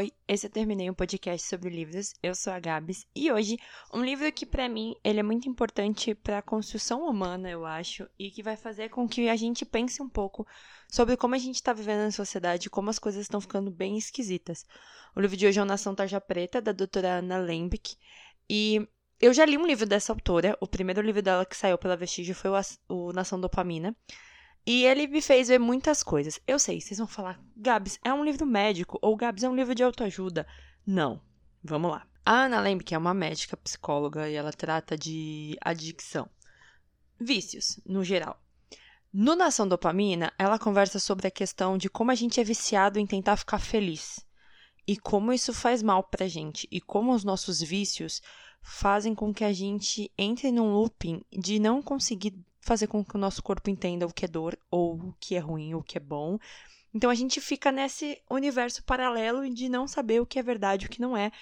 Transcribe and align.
Oi, 0.00 0.10
esse 0.26 0.46
eu 0.46 0.50
terminei 0.50 0.88
um 0.88 0.94
podcast 0.94 1.46
sobre 1.46 1.68
livros. 1.68 2.14
Eu 2.22 2.34
sou 2.34 2.54
a 2.54 2.58
Gabs 2.58 3.06
e 3.14 3.30
hoje 3.30 3.58
um 3.92 4.02
livro 4.02 4.32
que 4.32 4.46
para 4.46 4.66
mim 4.66 4.94
ele 5.04 5.20
é 5.20 5.22
muito 5.22 5.46
importante 5.46 6.14
para 6.14 6.38
a 6.38 6.42
construção 6.42 7.04
humana, 7.06 7.50
eu 7.50 7.66
acho, 7.66 8.08
e 8.18 8.30
que 8.30 8.42
vai 8.42 8.56
fazer 8.56 8.88
com 8.88 9.06
que 9.06 9.28
a 9.28 9.36
gente 9.36 9.62
pense 9.62 10.02
um 10.02 10.08
pouco 10.08 10.46
sobre 10.88 11.18
como 11.18 11.34
a 11.34 11.38
gente 11.38 11.56
está 11.56 11.74
vivendo 11.74 11.98
na 11.98 12.10
sociedade, 12.10 12.70
como 12.70 12.88
as 12.88 12.98
coisas 12.98 13.20
estão 13.20 13.42
ficando 13.42 13.70
bem 13.70 13.98
esquisitas. 13.98 14.64
O 15.14 15.20
livro 15.20 15.36
de 15.36 15.46
hoje 15.46 15.60
é 15.60 15.62
o 15.62 15.66
Nação 15.66 15.94
Tarja 15.94 16.18
Preta 16.18 16.62
da 16.62 16.72
doutora 16.72 17.18
Ana 17.18 17.36
Lembeck 17.36 17.94
e 18.48 18.88
eu 19.20 19.34
já 19.34 19.44
li 19.44 19.58
um 19.58 19.66
livro 19.66 19.84
dessa 19.84 20.14
autora. 20.14 20.56
O 20.62 20.66
primeiro 20.66 21.02
livro 21.02 21.20
dela 21.20 21.44
que 21.44 21.54
saiu 21.54 21.76
pela 21.76 21.94
Vestígio 21.94 22.34
foi 22.34 22.48
o, 22.48 22.56
o 22.88 23.12
Nação 23.12 23.38
Dopamina. 23.38 23.94
E 24.72 24.84
ele 24.84 25.08
me 25.08 25.20
fez 25.20 25.48
ver 25.48 25.58
muitas 25.58 26.00
coisas. 26.00 26.38
Eu 26.46 26.56
sei, 26.56 26.80
vocês 26.80 26.96
vão 26.96 27.08
falar, 27.08 27.42
Gabs, 27.56 27.98
é 28.04 28.14
um 28.14 28.24
livro 28.24 28.46
médico 28.46 29.00
ou 29.02 29.16
Gabs 29.16 29.42
é 29.42 29.48
um 29.48 29.56
livro 29.56 29.74
de 29.74 29.82
autoajuda. 29.82 30.46
Não. 30.86 31.20
Vamos 31.60 31.90
lá. 31.90 32.06
A 32.24 32.44
Ana 32.44 32.62
que 32.78 32.94
é 32.94 32.98
uma 32.98 33.12
médica 33.12 33.56
psicóloga 33.56 34.28
e 34.28 34.36
ela 34.36 34.52
trata 34.52 34.96
de 34.96 35.58
adicção. 35.60 36.30
Vícios, 37.18 37.80
no 37.84 38.04
geral. 38.04 38.40
No 39.12 39.34
Nação 39.34 39.66
Dopamina, 39.66 40.32
ela 40.38 40.56
conversa 40.56 41.00
sobre 41.00 41.26
a 41.26 41.32
questão 41.32 41.76
de 41.76 41.90
como 41.90 42.12
a 42.12 42.14
gente 42.14 42.40
é 42.40 42.44
viciado 42.44 43.00
em 43.00 43.06
tentar 43.08 43.36
ficar 43.38 43.58
feliz. 43.58 44.24
E 44.86 44.96
como 44.96 45.32
isso 45.32 45.52
faz 45.52 45.82
mal 45.82 46.04
pra 46.04 46.28
gente. 46.28 46.68
E 46.70 46.80
como 46.80 47.12
os 47.12 47.24
nossos 47.24 47.60
vícios 47.60 48.22
fazem 48.62 49.16
com 49.16 49.34
que 49.34 49.42
a 49.42 49.52
gente 49.52 50.12
entre 50.16 50.52
num 50.52 50.74
looping 50.74 51.24
de 51.36 51.58
não 51.58 51.82
conseguir 51.82 52.38
fazer 52.70 52.86
com 52.86 53.04
que 53.04 53.16
o 53.16 53.18
nosso 53.18 53.42
corpo 53.42 53.68
entenda 53.68 54.06
o 54.06 54.12
que 54.12 54.24
é 54.24 54.28
dor, 54.28 54.56
ou 54.70 54.94
o 54.94 55.14
que 55.18 55.34
é 55.34 55.40
ruim, 55.40 55.74
ou 55.74 55.80
o 55.80 55.82
que 55.82 55.98
é 55.98 56.00
bom. 56.00 56.38
Então 56.94 57.10
a 57.10 57.16
gente 57.16 57.40
fica 57.40 57.72
nesse 57.72 58.22
universo 58.30 58.84
paralelo 58.84 59.42
de 59.52 59.68
não 59.68 59.88
saber 59.88 60.20
o 60.20 60.26
que 60.26 60.38
é 60.38 60.42
verdade 60.42 60.84
e 60.84 60.86
o 60.86 60.88
que 60.88 61.00
não 61.00 61.16
é. 61.16 61.32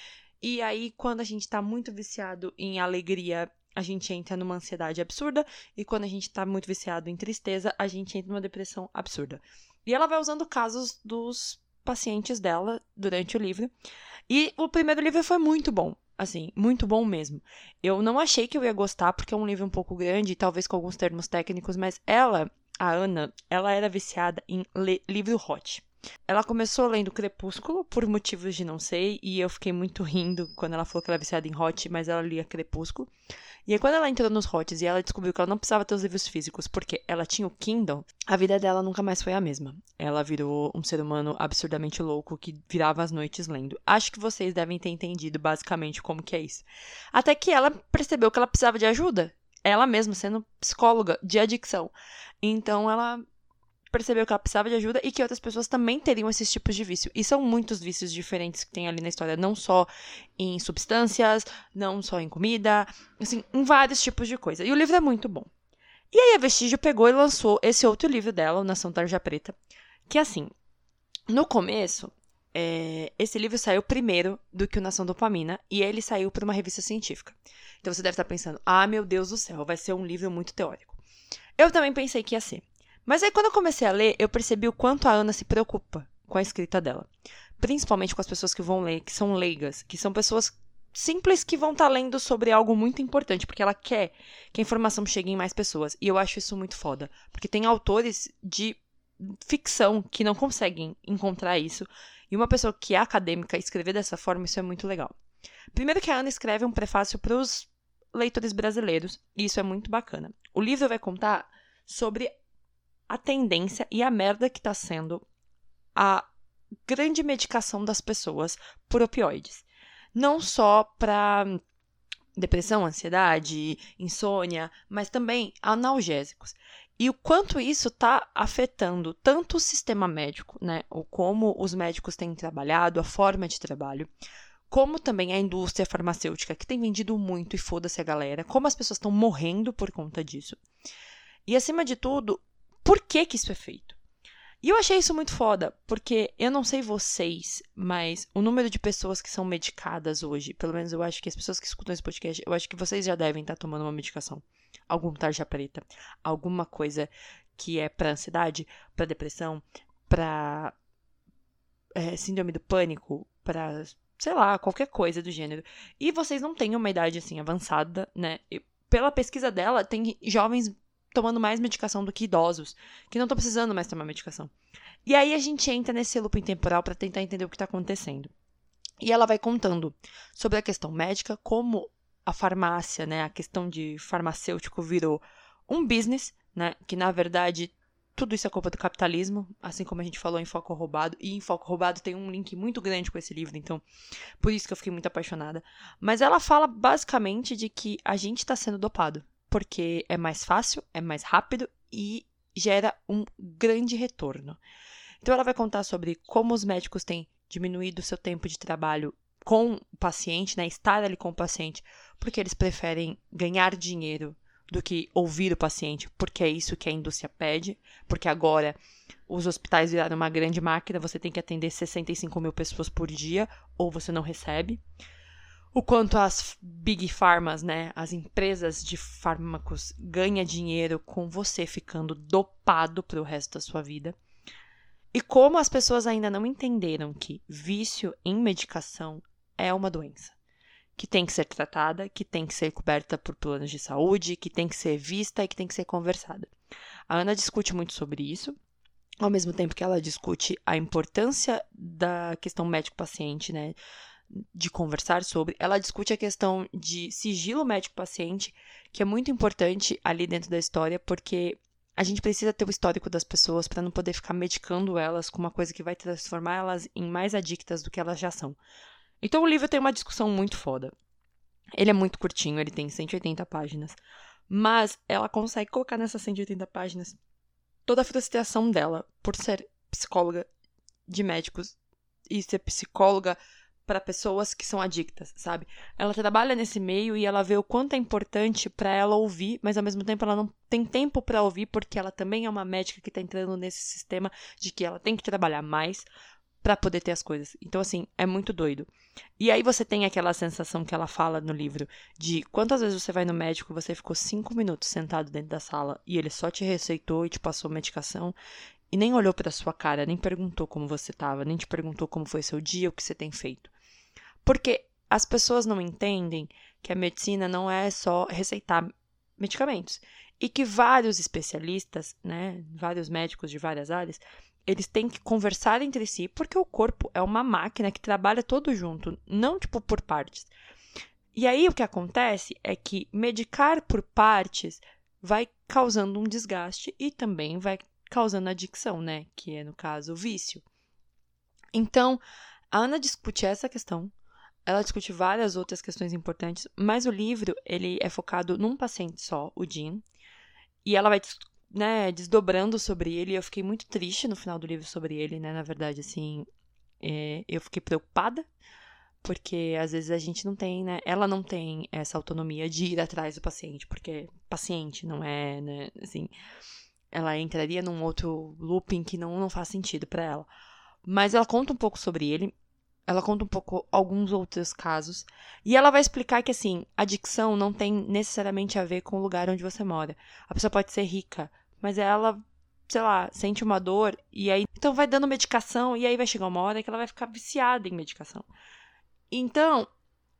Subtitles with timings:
[0.42, 5.02] E aí, quando a gente está muito viciado em alegria, a gente entra numa ansiedade
[5.02, 5.44] absurda.
[5.76, 9.38] E quando a gente está muito viciado em tristeza, a gente entra numa depressão absurda.
[9.84, 13.70] E ela vai usando casos dos pacientes dela durante o livro.
[14.30, 15.94] E o primeiro livro foi muito bom.
[16.18, 17.40] Assim, muito bom mesmo.
[17.80, 20.66] Eu não achei que eu ia gostar, porque é um livro um pouco grande, talvez
[20.66, 24.64] com alguns termos técnicos, mas ela, a Ana, ela era viciada em
[25.08, 25.80] livro hot.
[26.26, 30.74] Ela começou lendo Crepúsculo, por motivos de não sei, e eu fiquei muito rindo quando
[30.74, 33.08] ela falou que ela era viciada em hot, mas ela lia Crepúsculo.
[33.68, 35.94] E aí, quando ela entrou nos hots e ela descobriu que ela não precisava ter
[35.94, 39.42] os livros físicos porque ela tinha o Kindle, a vida dela nunca mais foi a
[39.42, 39.76] mesma.
[39.98, 43.78] Ela virou um ser humano absurdamente louco que virava as noites lendo.
[43.84, 46.64] Acho que vocês devem ter entendido basicamente como que é isso.
[47.12, 49.34] Até que ela percebeu que ela precisava de ajuda.
[49.62, 51.90] Ela mesma sendo psicóloga de adicção.
[52.40, 53.20] Então ela
[53.90, 56.84] percebeu que ela precisava de ajuda e que outras pessoas também teriam esses tipos de
[56.84, 57.10] vício.
[57.14, 59.86] E são muitos vícios diferentes que tem ali na história, não só
[60.38, 62.86] em substâncias, não só em comida,
[63.20, 64.64] assim, em vários tipos de coisa.
[64.64, 65.44] E o livro é muito bom.
[66.12, 69.54] E aí a Vestígio pegou e lançou esse outro livro dela, o Nação Tarja Preta,
[70.08, 70.48] que assim,
[71.28, 72.10] no começo,
[72.54, 76.52] é, esse livro saiu primeiro do que o Nação Dopamina e ele saiu por uma
[76.52, 77.34] revista científica.
[77.80, 80.54] Então você deve estar pensando, ah, meu Deus do céu, vai ser um livro muito
[80.54, 80.96] teórico.
[81.56, 82.62] Eu também pensei que ia ser.
[83.08, 86.06] Mas aí, quando eu comecei a ler, eu percebi o quanto a Ana se preocupa
[86.26, 87.08] com a escrita dela.
[87.58, 90.52] Principalmente com as pessoas que vão ler, que são leigas, que são pessoas
[90.92, 94.12] simples que vão estar tá lendo sobre algo muito importante, porque ela quer
[94.52, 95.96] que a informação chegue em mais pessoas.
[96.02, 97.10] E eu acho isso muito foda.
[97.32, 98.76] Porque tem autores de
[99.46, 101.86] ficção que não conseguem encontrar isso.
[102.30, 105.10] E uma pessoa que é acadêmica escrever dessa forma, isso é muito legal.
[105.72, 107.66] Primeiro que a Ana escreve um prefácio para os
[108.14, 110.30] leitores brasileiros, e isso é muito bacana.
[110.52, 111.48] O livro vai contar
[111.86, 112.30] sobre
[113.08, 115.26] a tendência e a merda que está sendo
[115.94, 116.24] a
[116.86, 118.58] grande medicação das pessoas
[118.88, 119.64] por opioides.
[120.14, 121.44] Não só para
[122.36, 126.54] depressão, ansiedade, insônia, mas também analgésicos.
[126.98, 132.16] E o quanto isso está afetando tanto o sistema médico, né, ou como os médicos
[132.16, 134.08] têm trabalhado, a forma de trabalho,
[134.68, 138.74] como também a indústria farmacêutica, que tem vendido muito e foda-se a galera, como as
[138.74, 140.56] pessoas estão morrendo por conta disso.
[141.46, 142.40] E acima de tudo,
[142.88, 143.94] por que, que isso é feito.
[144.62, 148.78] E eu achei isso muito foda, porque eu não sei vocês, mas o número de
[148.78, 152.02] pessoas que são medicadas hoje, pelo menos eu acho que as pessoas que escutam esse
[152.02, 154.42] podcast, eu acho que vocês já devem estar tomando uma medicação.
[154.88, 155.82] Algum tarja preta,
[156.24, 157.10] alguma coisa
[157.58, 158.66] que é para ansiedade,
[158.96, 159.62] para depressão,
[160.08, 160.72] para
[161.94, 163.84] é, síndrome do pânico, para
[164.18, 165.62] sei lá, qualquer coisa do gênero.
[166.00, 168.40] E vocês não têm uma idade assim avançada, né?
[168.50, 170.74] E, pela pesquisa dela, tem jovens
[171.18, 172.76] tomando mais medicação do que idosos,
[173.10, 174.48] que não estão precisando mais tomar medicação.
[175.04, 178.30] E aí a gente entra nesse looping temporal para tentar entender o que está acontecendo.
[179.00, 179.92] E ela vai contando
[180.32, 181.90] sobre a questão médica, como
[182.24, 185.20] a farmácia, né, a questão de farmacêutico virou
[185.68, 187.72] um business, né, que na verdade
[188.14, 191.34] tudo isso é culpa do capitalismo, assim como a gente falou em Foco Roubado, e
[191.34, 193.82] em Foco Roubado tem um link muito grande com esse livro, então
[194.40, 195.64] por isso que eu fiquei muito apaixonada.
[195.98, 200.82] Mas ela fala basicamente de que a gente está sendo dopado porque é mais fácil,
[200.92, 204.56] é mais rápido e gera um grande retorno.
[205.20, 209.14] Então, ela vai contar sobre como os médicos têm diminuído o seu tempo de trabalho
[209.44, 211.82] com o paciente, né, estar ali com o paciente,
[212.20, 214.36] porque eles preferem ganhar dinheiro
[214.70, 218.76] do que ouvir o paciente, porque é isso que a indústria pede, porque agora
[219.26, 223.48] os hospitais viraram uma grande máquina, você tem que atender 65 mil pessoas por dia,
[223.78, 224.78] ou você não recebe
[225.78, 232.16] o quanto as big pharmas, né, as empresas de fármacos ganham dinheiro com você ficando
[232.16, 234.12] dopado pro resto da sua vida.
[235.14, 239.22] E como as pessoas ainda não entenderam que vício em medicação
[239.56, 240.32] é uma doença
[240.96, 244.50] que tem que ser tratada, que tem que ser coberta por planos de saúde, que
[244.50, 246.48] tem que ser vista e que tem que ser conversada.
[247.08, 248.52] A Ana discute muito sobre isso,
[249.16, 253.74] ao mesmo tempo que ela discute a importância da questão médico-paciente, né?
[254.54, 255.56] De conversar sobre.
[255.58, 258.54] Ela discute a questão de sigilo médico-paciente,
[258.92, 261.58] que é muito importante ali dentro da história, porque
[261.96, 265.38] a gente precisa ter o histórico das pessoas para não poder ficar medicando elas com
[265.38, 268.56] uma coisa que vai transformar elas em mais adictas do que elas já são.
[269.20, 270.92] Então o livro tem uma discussão muito foda.
[271.76, 273.96] Ele é muito curtinho, ele tem 180 páginas.
[274.48, 277.16] Mas ela consegue colocar nessas 180 páginas
[277.84, 280.46] toda a frustração dela por ser psicóloga
[281.06, 281.76] de médicos
[282.30, 283.36] e ser psicóloga
[283.88, 285.66] para pessoas que são adictas, sabe?
[285.98, 289.78] Ela trabalha nesse meio e ela vê o quanto é importante para ela ouvir, mas
[289.78, 293.00] ao mesmo tempo ela não tem tempo para ouvir porque ela também é uma médica
[293.00, 296.04] que tá entrando nesse sistema de que ela tem que trabalhar mais
[296.62, 297.56] para poder ter as coisas.
[297.62, 298.86] Então, assim, é muito doido.
[299.40, 301.88] E aí você tem aquela sensação que ela fala no livro
[302.18, 305.98] de quantas vezes você vai no médico, você ficou cinco minutos sentado dentro da sala
[306.06, 308.34] e ele só te receitou e te passou medicação
[308.90, 312.26] e nem olhou para sua cara, nem perguntou como você estava, nem te perguntou como
[312.26, 313.70] foi seu dia, o que você tem feito.
[314.48, 316.48] Porque as pessoas não entendem
[316.82, 318.88] que a medicina não é só receitar
[319.36, 320.00] medicamentos
[320.40, 324.18] e que vários especialistas, né, vários médicos de várias áreas,
[324.66, 328.74] eles têm que conversar entre si, porque o corpo é uma máquina que trabalha todo
[328.74, 330.46] junto, não tipo por partes.
[331.36, 334.80] E aí o que acontece é que medicar por partes
[335.20, 339.26] vai causando um desgaste e também vai causando adicção, né?
[339.36, 340.62] Que é no caso o vício.
[341.70, 342.18] Então,
[342.70, 344.10] a Ana discute essa questão,
[344.68, 349.50] ela discute várias outras questões importantes, mas o livro ele é focado num paciente só,
[349.56, 349.98] o Jean,
[350.84, 351.22] e ela vai
[351.70, 353.32] né, desdobrando sobre ele.
[353.32, 355.54] Eu fiquei muito triste no final do livro sobre ele, né?
[355.54, 356.44] Na verdade, assim,
[357.00, 358.44] é, eu fiquei preocupada,
[359.22, 360.98] porque às vezes a gente não tem, né?
[361.06, 365.88] Ela não tem essa autonomia de ir atrás do paciente, porque paciente não é, né?
[366.02, 366.28] Assim,
[367.10, 370.46] ela entraria num outro looping que não, não faz sentido para ela.
[371.06, 372.54] Mas ela conta um pouco sobre ele.
[373.08, 375.24] Ela conta um pouco alguns outros casos.
[375.64, 379.48] E ela vai explicar que, assim, adicção não tem necessariamente a ver com o lugar
[379.48, 380.14] onde você mora.
[380.46, 381.50] A pessoa pode ser rica,
[381.80, 382.38] mas ela,
[382.86, 384.66] sei lá, sente uma dor e aí.
[384.76, 387.88] Então vai dando medicação e aí vai chegar uma hora que ela vai ficar viciada
[387.88, 388.44] em medicação.
[389.32, 389.88] Então,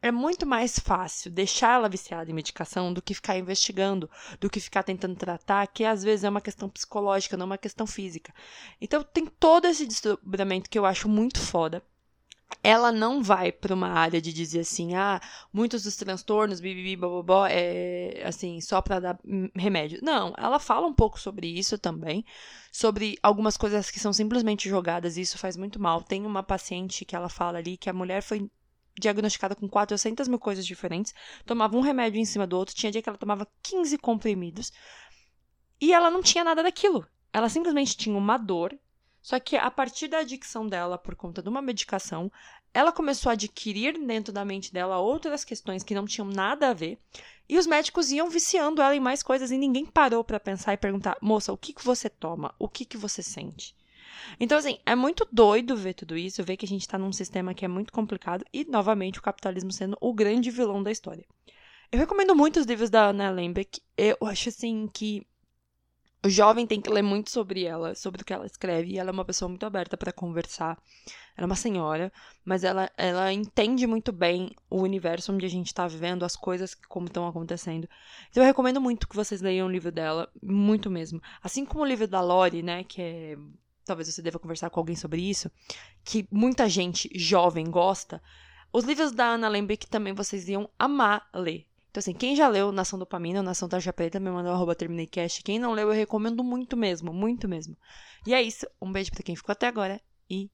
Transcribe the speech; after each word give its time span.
é 0.02 0.12
muito 0.12 0.44
mais 0.44 0.78
fácil 0.78 1.30
deixar 1.30 1.76
ela 1.76 1.88
viciada 1.88 2.30
em 2.30 2.34
medicação 2.34 2.92
do 2.92 3.00
que 3.00 3.14
ficar 3.14 3.38
investigando, 3.38 4.10
do 4.38 4.50
que 4.50 4.60
ficar 4.60 4.82
tentando 4.82 5.16
tratar, 5.16 5.66
que 5.68 5.86
às 5.86 6.04
vezes 6.04 6.22
é 6.22 6.28
uma 6.28 6.42
questão 6.42 6.68
psicológica, 6.68 7.34
não 7.34 7.46
uma 7.46 7.56
questão 7.56 7.86
física. 7.86 8.30
Então 8.78 9.02
tem 9.02 9.24
todo 9.24 9.64
esse 9.64 9.86
desdobramento 9.86 10.68
que 10.68 10.78
eu 10.78 10.84
acho 10.84 11.08
muito 11.08 11.40
foda 11.40 11.82
ela 12.62 12.90
não 12.90 13.22
vai 13.22 13.52
para 13.52 13.74
uma 13.74 13.88
área 13.88 14.20
de 14.20 14.32
dizer 14.32 14.60
assim, 14.60 14.94
ah, 14.94 15.20
muitos 15.52 15.82
dos 15.82 15.96
transtornos, 15.96 16.60
bibibi, 16.60 16.96
bobobó, 16.96 17.46
é 17.46 18.22
assim, 18.24 18.60
só 18.60 18.80
para 18.82 19.00
dar 19.00 19.18
remédio. 19.54 20.00
Não, 20.02 20.34
ela 20.36 20.58
fala 20.58 20.86
um 20.86 20.92
pouco 20.92 21.20
sobre 21.20 21.46
isso 21.46 21.78
também, 21.78 22.24
sobre 22.72 23.18
algumas 23.22 23.56
coisas 23.56 23.90
que 23.90 24.00
são 24.00 24.12
simplesmente 24.12 24.68
jogadas 24.68 25.16
e 25.16 25.20
isso 25.22 25.38
faz 25.38 25.56
muito 25.56 25.80
mal. 25.80 26.02
Tem 26.02 26.26
uma 26.26 26.42
paciente 26.42 27.04
que 27.04 27.14
ela 27.14 27.28
fala 27.28 27.58
ali 27.58 27.76
que 27.76 27.90
a 27.90 27.92
mulher 27.92 28.22
foi 28.22 28.50
diagnosticada 28.98 29.54
com 29.54 29.68
400 29.68 30.26
mil 30.26 30.38
coisas 30.38 30.66
diferentes, 30.66 31.14
tomava 31.46 31.76
um 31.76 31.80
remédio 31.80 32.20
em 32.20 32.24
cima 32.24 32.46
do 32.46 32.56
outro, 32.56 32.74
tinha 32.74 32.90
dia 32.90 33.00
que 33.00 33.08
ela 33.08 33.18
tomava 33.18 33.46
15 33.62 33.96
comprimidos 33.98 34.72
e 35.80 35.92
ela 35.92 36.10
não 36.10 36.22
tinha 36.22 36.42
nada 36.42 36.62
daquilo. 36.62 37.06
Ela 37.32 37.48
simplesmente 37.48 37.96
tinha 37.96 38.16
uma 38.16 38.36
dor 38.36 38.76
só 39.28 39.38
que 39.38 39.56
a 39.56 39.70
partir 39.70 40.08
da 40.08 40.20
adicção 40.20 40.66
dela 40.66 40.96
por 40.96 41.14
conta 41.14 41.42
de 41.42 41.50
uma 41.50 41.60
medicação, 41.60 42.32
ela 42.72 42.90
começou 42.90 43.28
a 43.28 43.34
adquirir 43.34 43.92
dentro 43.98 44.32
da 44.32 44.42
mente 44.42 44.72
dela 44.72 45.00
outras 45.00 45.44
questões 45.44 45.84
que 45.84 45.94
não 45.94 46.06
tinham 46.06 46.26
nada 46.26 46.70
a 46.70 46.72
ver. 46.72 46.98
E 47.46 47.58
os 47.58 47.66
médicos 47.66 48.10
iam 48.10 48.30
viciando 48.30 48.80
ela 48.80 48.96
em 48.96 49.00
mais 49.00 49.22
coisas 49.22 49.50
e 49.50 49.58
ninguém 49.58 49.84
parou 49.84 50.24
para 50.24 50.40
pensar 50.40 50.72
e 50.72 50.78
perguntar: 50.78 51.18
"Moça, 51.20 51.52
o 51.52 51.58
que 51.58 51.74
que 51.74 51.84
você 51.84 52.08
toma? 52.08 52.54
O 52.58 52.70
que 52.70 52.86
que 52.86 52.96
você 52.96 53.22
sente?" 53.22 53.76
Então, 54.40 54.56
assim, 54.56 54.78
é 54.86 54.94
muito 54.94 55.28
doido 55.30 55.76
ver 55.76 55.92
tudo 55.92 56.16
isso, 56.16 56.42
ver 56.42 56.56
que 56.56 56.64
a 56.64 56.68
gente 56.68 56.80
está 56.80 56.96
num 56.96 57.12
sistema 57.12 57.52
que 57.52 57.66
é 57.66 57.68
muito 57.68 57.92
complicado 57.92 58.46
e, 58.50 58.64
novamente, 58.64 59.18
o 59.18 59.22
capitalismo 59.22 59.70
sendo 59.70 59.98
o 60.00 60.14
grande 60.14 60.50
vilão 60.50 60.82
da 60.82 60.90
história. 60.90 61.26
Eu 61.92 61.98
recomendo 61.98 62.34
muito 62.34 62.58
os 62.58 62.64
livros 62.64 62.88
da 62.88 63.10
Anna 63.10 63.28
Lembeck. 63.28 63.78
Eu 63.94 64.16
acho, 64.22 64.48
assim, 64.48 64.88
que 64.90 65.26
o 66.24 66.28
jovem 66.28 66.66
tem 66.66 66.80
que 66.80 66.90
ler 66.90 67.02
muito 67.02 67.30
sobre 67.30 67.64
ela, 67.64 67.94
sobre 67.94 68.22
o 68.22 68.24
que 68.24 68.32
ela 68.32 68.46
escreve, 68.46 68.92
e 68.92 68.98
ela 68.98 69.10
é 69.10 69.12
uma 69.12 69.24
pessoa 69.24 69.48
muito 69.48 69.64
aberta 69.64 69.96
para 69.96 70.12
conversar. 70.12 70.76
Ela 71.36 71.44
é 71.44 71.46
uma 71.46 71.54
senhora, 71.54 72.12
mas 72.44 72.64
ela, 72.64 72.90
ela 72.96 73.32
entende 73.32 73.86
muito 73.86 74.10
bem 74.10 74.50
o 74.68 74.82
universo 74.82 75.32
onde 75.32 75.46
a 75.46 75.48
gente 75.48 75.68
está 75.68 75.86
vivendo, 75.86 76.24
as 76.24 76.34
coisas 76.34 76.74
como 76.74 77.06
estão 77.06 77.28
acontecendo. 77.28 77.88
Então 78.30 78.42
eu 78.42 78.46
recomendo 78.46 78.80
muito 78.80 79.08
que 79.08 79.14
vocês 79.14 79.40
leiam 79.40 79.68
o 79.68 79.70
livro 79.70 79.92
dela, 79.92 80.28
muito 80.42 80.90
mesmo. 80.90 81.22
Assim 81.40 81.64
como 81.64 81.84
o 81.84 81.86
livro 81.86 82.08
da 82.08 82.20
Lori, 82.20 82.62
né, 82.62 82.82
que 82.82 83.00
é 83.00 83.36
talvez 83.84 84.12
você 84.12 84.20
deva 84.20 84.38
conversar 84.38 84.68
com 84.70 84.80
alguém 84.80 84.96
sobre 84.96 85.22
isso, 85.22 85.50
que 86.04 86.28
muita 86.30 86.68
gente 86.68 87.08
jovem 87.14 87.70
gosta. 87.70 88.20
Os 88.72 88.84
livros 88.84 89.12
da 89.12 89.24
Ana 89.28 89.48
Lembeck 89.48 89.86
também 89.86 90.12
vocês 90.12 90.48
iam 90.48 90.68
amar 90.78 91.26
ler. 91.32 91.67
Então, 91.98 92.12
assim, 92.12 92.14
quem 92.14 92.36
já 92.36 92.46
leu 92.46 92.70
Nação 92.70 92.96
Dopamina 92.96 93.40
ou 93.40 93.44
Nação 93.44 93.68
Tarja 93.68 93.92
Preta, 93.92 94.20
me 94.20 94.30
mandou 94.30 94.52
arroba 94.52 94.72
TermineiCast. 94.72 95.42
Quem 95.42 95.58
não 95.58 95.72
leu, 95.72 95.88
eu 95.88 95.94
recomendo 95.94 96.44
muito 96.44 96.76
mesmo, 96.76 97.12
muito 97.12 97.48
mesmo. 97.48 97.76
E 98.24 98.32
é 98.32 98.40
isso. 98.40 98.68
Um 98.80 98.92
beijo 98.92 99.10
pra 99.10 99.24
quem 99.24 99.34
ficou 99.34 99.52
até 99.52 99.66
agora 99.66 100.00
e. 100.30 100.48